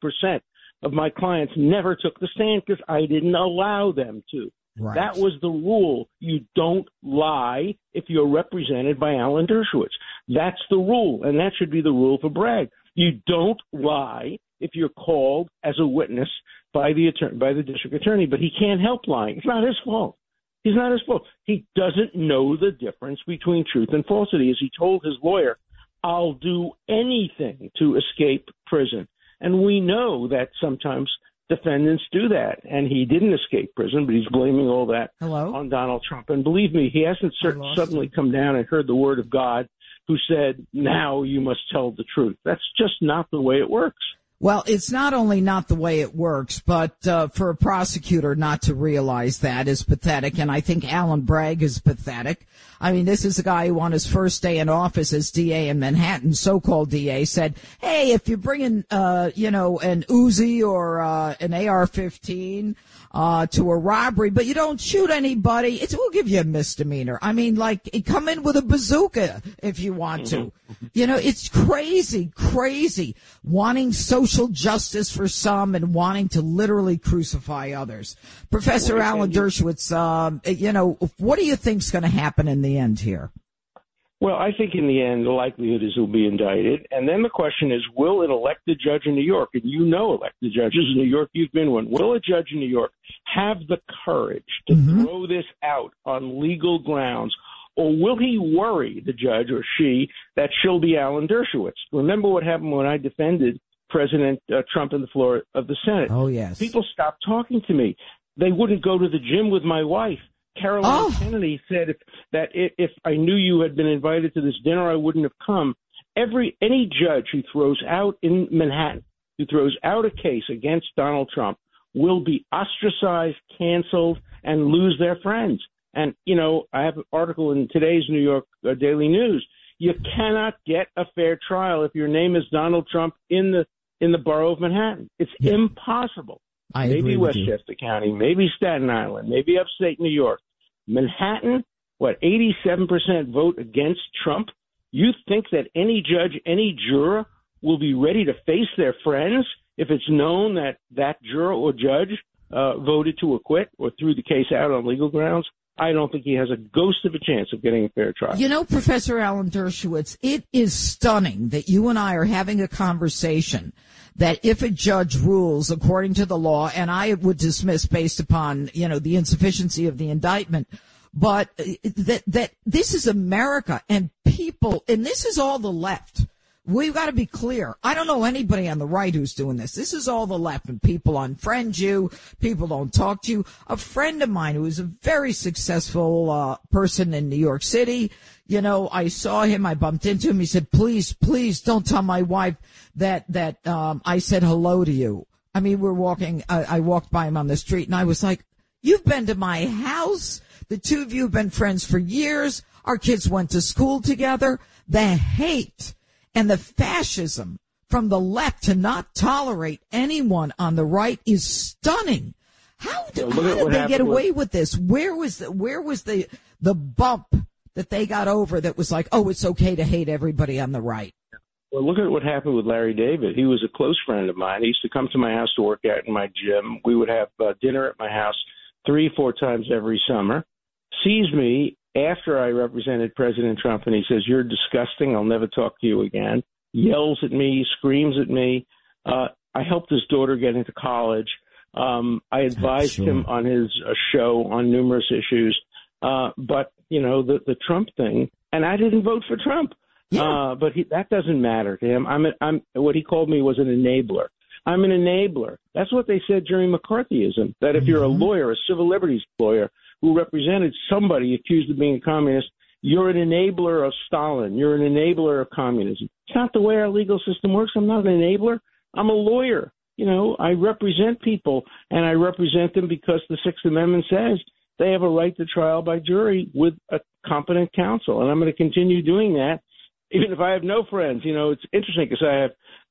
[0.82, 4.50] of my clients never took the stand because I didn't allow them to.
[4.78, 4.94] Right.
[4.94, 6.08] That was the rule.
[6.20, 9.94] You don't lie if you're represented by Alan Dershowitz.
[10.28, 12.68] That's the rule, and that should be the rule for Bragg.
[12.94, 16.28] You don't lie if you're called as a witness
[16.72, 19.38] by the attorney, by the district attorney, but he can't help lying.
[19.38, 20.16] It's not his fault.
[20.62, 21.22] He's not his fault.
[21.44, 24.50] He doesn't know the difference between truth and falsity.
[24.50, 25.58] As he told his lawyer,
[26.02, 29.08] I'll do anything to escape prison.
[29.40, 31.10] And we know that sometimes
[31.48, 32.60] defendants do that.
[32.64, 35.54] And he didn't escape prison, but he's blaming all that Hello?
[35.54, 36.30] on Donald Trump.
[36.30, 39.68] And believe me, he hasn't cer- suddenly come down and heard the word of God
[40.08, 42.36] who said, now you must tell the truth.
[42.44, 44.02] That's just not the way it works.
[44.38, 48.60] Well, it's not only not the way it works, but uh, for a prosecutor not
[48.62, 50.38] to realize that is pathetic.
[50.38, 52.46] And I think Alvin Bragg is pathetic.
[52.78, 55.70] I mean, this is a guy who on his first day in office as DA
[55.70, 61.00] in Manhattan, so-called DA, said, "Hey, if you're bringing, uh, you know, an Uzi or
[61.00, 62.74] uh, an AR-15
[63.12, 67.18] uh, to a robbery, but you don't shoot anybody, it will give you a misdemeanor.
[67.22, 70.52] I mean, like, come in with a bazooka if you want to.
[70.92, 73.16] You know, it's crazy, crazy.
[73.44, 78.16] Wanting social justice for some and wanting to literally crucify others.
[78.50, 82.78] Professor Alan Dershowitz, um, you know, what do you think's going to happen in the
[82.78, 83.30] end here?
[84.20, 86.86] Well, I think in the end, the likelihood is he'll be indicted.
[86.90, 90.14] And then the question is, will an elected judge in New York, and you know
[90.14, 92.92] elected judges in New York, you've been one, will a judge in New York
[93.26, 95.02] have the courage to Mm-hmm.
[95.04, 97.34] throw this out on legal grounds?
[97.76, 101.72] Or will he worry, the judge or she, that she'll be Alan Dershowitz?
[101.92, 106.08] Remember what happened when I defended President uh, Trump in the floor of the Senate?
[106.10, 106.58] Oh, yes.
[106.58, 107.94] People stopped talking to me.
[108.38, 110.18] They wouldn't go to the gym with my wife.
[110.60, 111.16] Caroline Oh.
[111.18, 111.96] Kennedy said if,
[112.32, 115.38] that i- if I knew you had been invited to this dinner, I wouldn't have
[115.44, 115.74] come.
[116.16, 119.04] Every any judge who throws out in Manhattan,
[119.38, 121.58] who throws out a case against Donald Trump,
[121.94, 125.62] will be ostracized, canceled, and lose their friends.
[125.94, 129.46] And you know, I have an article in today's New York uh, Daily News.
[129.78, 133.66] You cannot get a fair trial if your name is Donald Trump in the
[134.00, 135.08] in the borough of Manhattan.
[135.18, 136.40] It's impossible
[136.76, 137.50] I maybe agree with you.
[137.50, 140.40] Westchester County, maybe Staten Island, maybe upstate New York.
[140.86, 141.64] Manhattan,
[141.98, 144.48] what, 87% vote against Trump?
[144.92, 147.24] You think that any judge, any juror
[147.62, 149.46] will be ready to face their friends
[149.78, 152.10] if it's known that that juror or judge
[152.52, 155.46] uh, voted to acquit or threw the case out on legal grounds?
[155.78, 158.36] I don't think he has a ghost of a chance of getting a fair trial.
[158.36, 162.68] You know, Professor Alan Dershowitz, it is stunning that you and I are having a
[162.68, 163.72] conversation
[164.16, 168.70] that if a judge rules according to the law, and I would dismiss based upon,
[168.72, 170.68] you know, the insufficiency of the indictment,
[171.12, 176.26] but uh, that, that this is America and people, and this is all the left.
[176.66, 177.76] We've got to be clear.
[177.84, 179.76] I don't know anybody on the right who's doing this.
[179.76, 182.10] This is all the left and people unfriend you.
[182.40, 183.44] People don't talk to you.
[183.68, 188.10] A friend of mine who is a very successful, uh, person in New York City,
[188.48, 190.40] you know, I saw him, I bumped into him.
[190.40, 192.56] He said, please, please don't tell my wife
[192.96, 195.24] that, that, um, I said hello to you.
[195.54, 198.24] I mean, we're walking, I, I walked by him on the street and I was
[198.24, 198.44] like,
[198.82, 200.40] you've been to my house.
[200.68, 202.62] The two of you have been friends for years.
[202.84, 204.58] Our kids went to school together.
[204.88, 205.94] The hate
[206.36, 212.34] and the fascism from the left to not tolerate anyone on the right is stunning.
[212.78, 214.76] How, do, how did they get happened with- away with this?
[214.76, 216.28] Where was the, where was the,
[216.60, 217.26] the bump
[217.74, 220.80] that they got over that was like, oh, it's okay to hate everybody on the
[220.80, 221.14] right?
[221.72, 223.34] Well, look at what happened with Larry David.
[223.34, 224.60] He was a close friend of mine.
[224.60, 226.80] He used to come to my house to work out in my gym.
[226.84, 228.36] We would have uh, dinner at my house
[228.84, 230.44] three, four times every summer.
[231.02, 235.14] Sees me after I represented President Trump, and he says, "You're disgusting.
[235.16, 238.66] I'll never talk to you again." Yells at me, screams at me.
[239.06, 241.28] Uh, I helped his daughter get into college.
[241.74, 243.08] Um, I advised Sure.
[243.08, 245.58] him on his uh, show on numerous issues.
[246.02, 249.72] Uh, but you know the the Trump thing, and I didn't vote for Trump.
[250.10, 250.22] Yeah.
[250.22, 252.06] Uh, but he, that doesn't matter to him.
[252.06, 254.26] I'm, a, I'm what he called me was an enabler.
[254.64, 255.56] I'm an enabler.
[255.74, 257.54] That's what they said during McCarthyism.
[257.60, 261.96] That if you're a lawyer, a civil liberties lawyer who represented somebody accused of being
[261.96, 262.48] a communist,
[262.82, 264.54] you're an enabler of Stalin.
[264.54, 266.08] You're an enabler of communism.
[266.28, 267.72] It's not the way our legal system works.
[267.76, 268.58] I'm not an enabler.
[268.94, 269.72] I'm a lawyer.
[269.96, 274.38] You know, I represent people, and I represent them because the Sixth Amendment says
[274.78, 278.52] they have a right to trial by jury with a competent counsel, and I'm going
[278.52, 279.60] to continue doing that
[280.12, 281.22] even if I have no friends.
[281.24, 282.50] You know, it's interesting because I have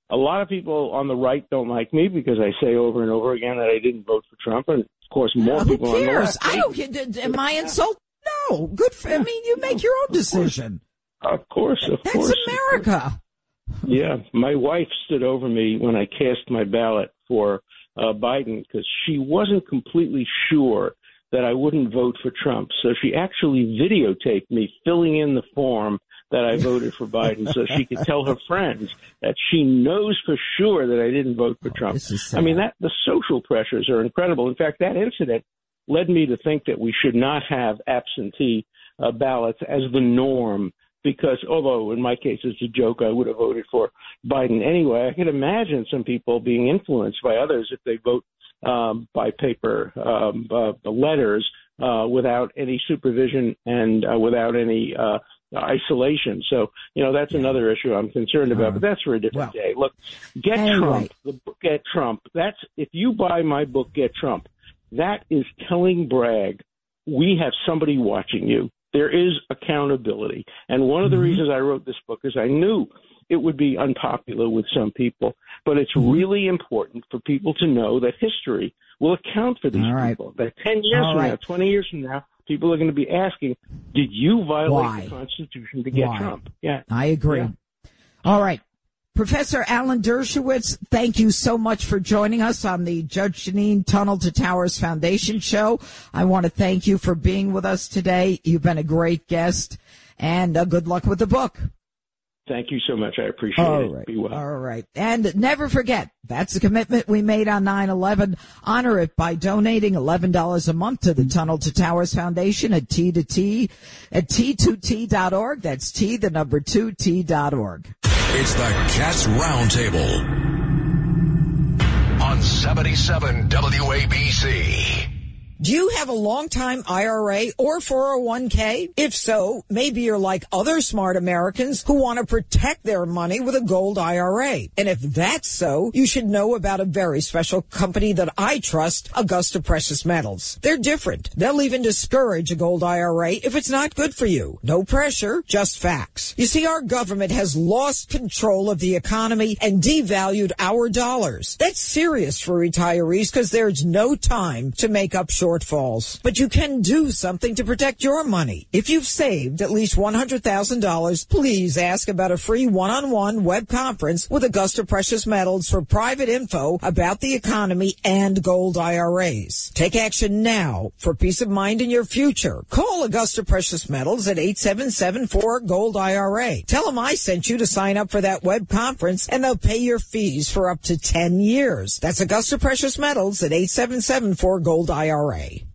[0.09, 3.11] a lot of people on the right don't like me because I say over and
[3.11, 5.99] over again that I didn't vote for Trump, and of course more Who people on
[5.99, 6.37] the cares?
[6.41, 7.97] I don't Am I insult?
[8.49, 8.67] No.
[8.67, 10.81] Good for, I mean, you make your own decision.
[11.21, 12.35] Of course, of That's course.
[12.47, 13.21] America.
[13.87, 17.61] Yeah, my wife stood over me when I cast my ballot for
[17.97, 20.93] uh, Biden because she wasn't completely sure
[21.31, 22.69] that I wouldn't vote for Trump.
[22.81, 25.99] So she actually videotaped me filling in the form
[26.32, 30.36] that I voted for Biden so she could tell her friends that she knows for
[30.57, 31.95] sure that I didn't vote for Trump.
[31.95, 34.49] this I mean, that the social pressures are incredible.
[34.49, 35.43] In fact, that incident
[35.88, 38.65] led me to think that we should not have absentee
[38.99, 40.73] uh, ballots as the norm.
[41.03, 43.91] Because although in my case it's a joke, I would have voted for
[44.26, 45.07] Biden anyway.
[45.07, 48.26] I can imagine some people being influenced by others if they vote
[48.65, 51.47] um, by paper um, uh, letters
[51.80, 55.19] uh, without any supervision and uh, without any uh,
[55.55, 56.41] isolation.
[56.49, 59.53] So, you know, that's another issue I'm concerned about, but that's for a different well,
[59.53, 59.73] day.
[59.75, 59.93] Look,
[60.41, 60.79] Get anyway.
[60.79, 64.47] Trump, the book Get Trump, that's, if you buy my book Get Trump,
[64.91, 66.61] that is telling Bragg,
[67.07, 68.69] we have somebody watching you.
[68.93, 70.45] There is accountability.
[70.69, 71.19] And one of the Mm-hmm.
[71.19, 72.87] reasons I wrote this book is I knew
[73.29, 75.33] it would be unpopular with some people,
[75.65, 76.11] but it's Mm-hmm.
[76.11, 80.17] really important for people to know that history will account for these All right.
[80.17, 80.33] people.
[80.37, 83.09] That 10 years All from now, 20 years from now, people are going to be
[83.09, 83.55] asking,
[83.93, 85.01] did you violate Why?
[85.01, 86.17] the Constitution to get Why?
[86.17, 86.49] Trump?
[86.61, 86.83] Yeah.
[86.89, 87.39] I agree.
[87.39, 87.49] Yeah.
[88.23, 88.61] All right.
[89.15, 94.17] Professor Alan Dershowitz, thank you so much for joining us on the Judge Jeanine Tunnel
[94.17, 95.79] to Towers Foundation show.
[96.13, 98.41] I want to thank you for being with us today.
[98.43, 99.77] You've been a great guest
[100.19, 101.59] and uh, good luck with the book.
[102.47, 103.15] Thank you so much.
[103.17, 103.87] I appreciate All it.
[103.91, 104.05] right.
[104.05, 104.33] Be well.
[104.33, 104.85] All right.
[104.93, 108.37] And never forget, that's the commitment we made on 9-11.
[108.63, 113.11] Honor it by donating $11 a month to the Tunnel to Towers Foundation at T
[113.11, 113.71] to T,
[114.11, 115.61] at T2T.org.
[115.61, 117.95] That's T, the number two, T.org.
[118.03, 120.45] It's the Cats Roundtable
[122.21, 125.14] on 77 WABC.
[125.66, 128.93] Do you have a long-time IRA or 401k?
[128.97, 133.55] If so, maybe you're like other smart Americans who want to protect their money with
[133.55, 134.68] a gold IRA.
[134.78, 139.09] And if that's so, you should know about a very special company that I trust,
[139.16, 140.59] Augusta Precious Metals.
[140.61, 141.32] They're different.
[141.36, 144.59] They'll even discourage a gold IRA if it's not good for you.
[144.61, 146.36] No pressure, just facts.
[146.38, 151.57] You see, our government has lost control of the economy and devalued our dollars.
[151.59, 156.21] That's serious for retirees because there's no time to make up shortfalls.
[156.23, 158.67] But you can do something to protect your money.
[158.71, 164.43] If you've saved at least $100,000, please ask about a free one-on-one web conference with
[164.43, 169.71] Augusta Precious Metals for private info about the economy and gold IRAs.
[169.73, 172.63] Take action now for peace of mind in your future.
[172.69, 176.61] Call Augusta Precious Metals at 877-4-GOLD IRA.
[176.63, 179.77] Tell them I sent you to sign up for that web conference and they'll pay
[179.77, 181.99] your fees for up to 10 years.
[181.99, 185.74] That's Augusta Precious Metals at 877-4-GOLD IRA pray.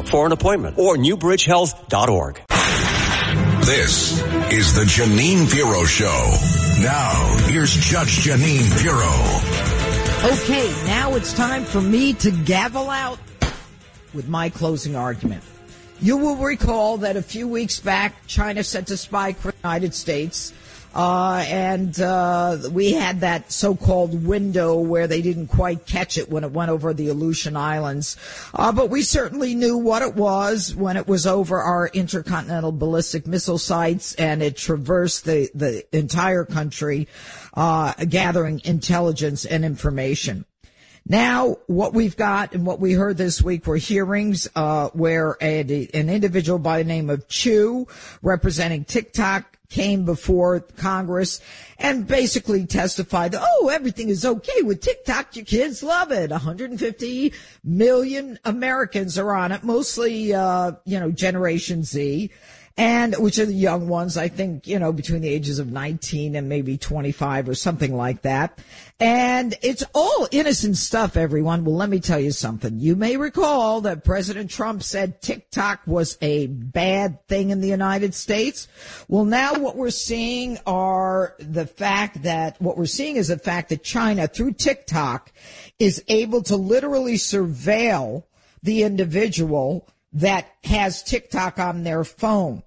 [0.00, 2.40] for an appointment or newbridgehealth.org.
[3.66, 4.20] This
[4.50, 6.82] is the Jeanine Pirro Show.
[6.82, 10.32] Now, here's Judge Jeanine Pirro.
[10.32, 13.18] Okay, now it's time for me to gavel out
[14.14, 15.44] with my closing argument.
[16.00, 19.94] You will recall that a few weeks back, China sent a spy for the United
[19.94, 20.52] States.
[20.94, 26.44] Uh, and uh, we had that so-called window where they didn't quite catch it when
[26.44, 28.16] it went over the Aleutian Islands.
[28.54, 33.26] Uh, but we certainly knew what it was when it was over our intercontinental ballistic
[33.26, 37.08] missile sites and it traversed the, the entire country,
[37.54, 40.44] uh, gathering intelligence and information.
[41.04, 45.60] Now, what we've got and what we heard this week were hearings uh, where a,
[45.94, 47.88] an individual by the name of Chew,
[48.22, 51.40] representing TikTok, came before Congress
[51.78, 55.34] and basically testified, that oh, everything is okay with TikTok.
[55.34, 56.30] Your kids love it.
[56.30, 57.32] 150
[57.64, 62.30] million Americans are on it, mostly, uh, you know, Generation Z
[62.76, 66.34] and which are the young ones, I think, you know, between the ages of 19
[66.36, 68.58] and maybe 25 or something like that.
[68.98, 71.64] And it's all innocent stuff, everyone.
[71.64, 72.78] Well, let me tell you something.
[72.78, 78.14] You may recall that President Trump said TikTok was a bad thing in the United
[78.14, 78.68] States.
[79.08, 83.68] Well, now what we're seeing are the fact that what we're seeing is the fact
[83.68, 85.32] that China through TikTok
[85.78, 88.24] is able to literally surveil
[88.62, 92.62] the individual that has TikTok on their phone.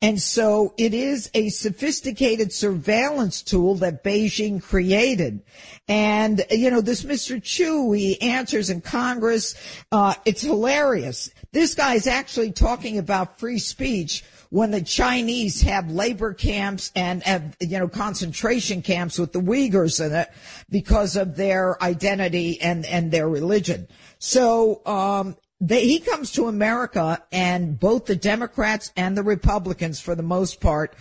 [0.00, 5.42] And so it is a sophisticated surveillance tool that Beijing created.
[5.88, 7.42] And, you know, this Mr.
[7.42, 9.56] Chew, he answers in Congress.
[9.90, 11.30] Uh, it's hilarious.
[11.50, 17.22] This guy is actually talking about free speech when the Chinese have labor camps and
[17.24, 20.28] have, you know, concentration camps with the Uyghurs in it
[20.70, 23.88] because of their identity and, and their religion.
[24.20, 30.14] So, um, they, he comes to America and both the Democrats and the Republicans, for
[30.14, 30.94] the most part,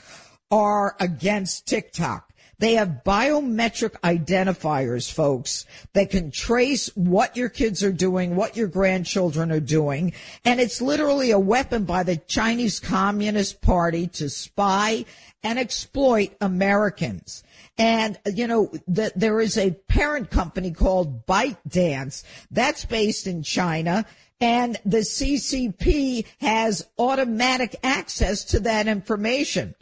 [0.50, 2.28] are against TikTok.
[2.60, 8.68] They have biometric identifiers, folks, that can trace what your kids are doing, what your
[8.68, 10.14] grandchildren are doing.
[10.44, 15.06] And it's literally a weapon by the Chinese Communist Party to spy
[15.44, 17.44] and exploit Americans.
[17.78, 24.04] And, you know, the, there is a parent company called ByteDance that's based in China
[24.40, 29.76] and the CCP has automatic access to that information.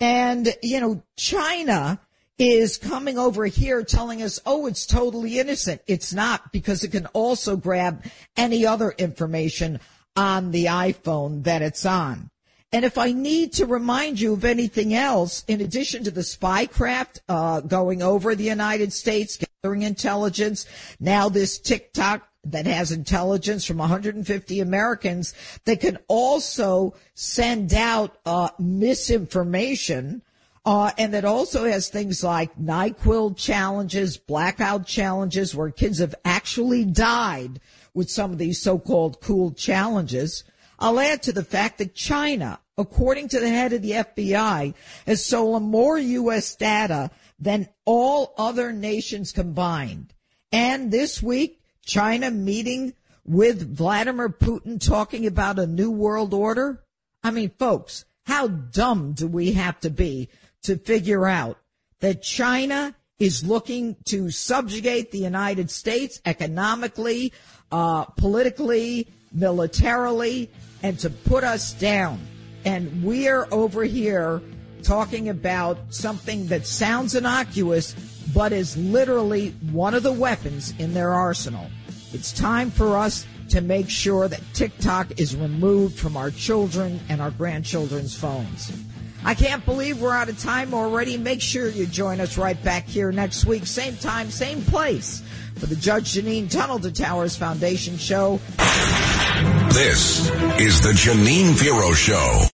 [0.00, 2.00] And, you know, China
[2.38, 5.82] is coming over here telling us, oh, it's totally innocent.
[5.86, 8.04] It's not because it can also grab
[8.36, 9.80] any other information
[10.14, 12.30] on the iPhone that it's on.
[12.70, 17.20] And if I need to remind you of anything else, in addition to the spycraft
[17.28, 20.66] uh, going over the United States, gathering intelligence,
[21.00, 25.34] now this TikTok that has intelligence from 150 Americans
[25.64, 30.22] that can also send out uh, misinformation
[30.68, 36.84] uh, and that also has things like NyQuil challenges, blackout challenges, where kids have actually
[36.84, 37.58] died
[37.94, 40.44] with some of these so-called cool challenges.
[40.78, 44.74] I'll add to the fact that China, according to the head of the FBI,
[45.06, 46.54] has stolen more U.S.
[46.54, 50.12] data than all other nations combined.
[50.52, 51.57] And this week,
[51.88, 52.92] China meeting
[53.24, 56.84] with Vladimir Putin talking about a new world order.
[57.22, 60.28] I mean, folks, how dumb do we have to be
[60.64, 61.58] to figure out
[62.00, 67.32] that China is looking to subjugate the United States economically,
[67.72, 70.50] uh, politically, militarily,
[70.82, 72.20] and to put us down.
[72.66, 74.42] And we're over here
[74.82, 77.94] talking about something that sounds innocuous,
[78.34, 81.66] but is literally one of the weapons in their arsenal.
[82.12, 87.20] It's time for us to make sure that TikTok is removed from our children and
[87.20, 88.72] our grandchildren's phones.
[89.24, 91.16] I can't believe we're out of time already.
[91.16, 95.22] Make sure you join us right back here next week, same time, same place,
[95.56, 98.40] for the Judge Jeanine Tunnel to Towers Foundation show.
[99.70, 100.30] This
[100.60, 102.46] is the Jeanine Pirro Show.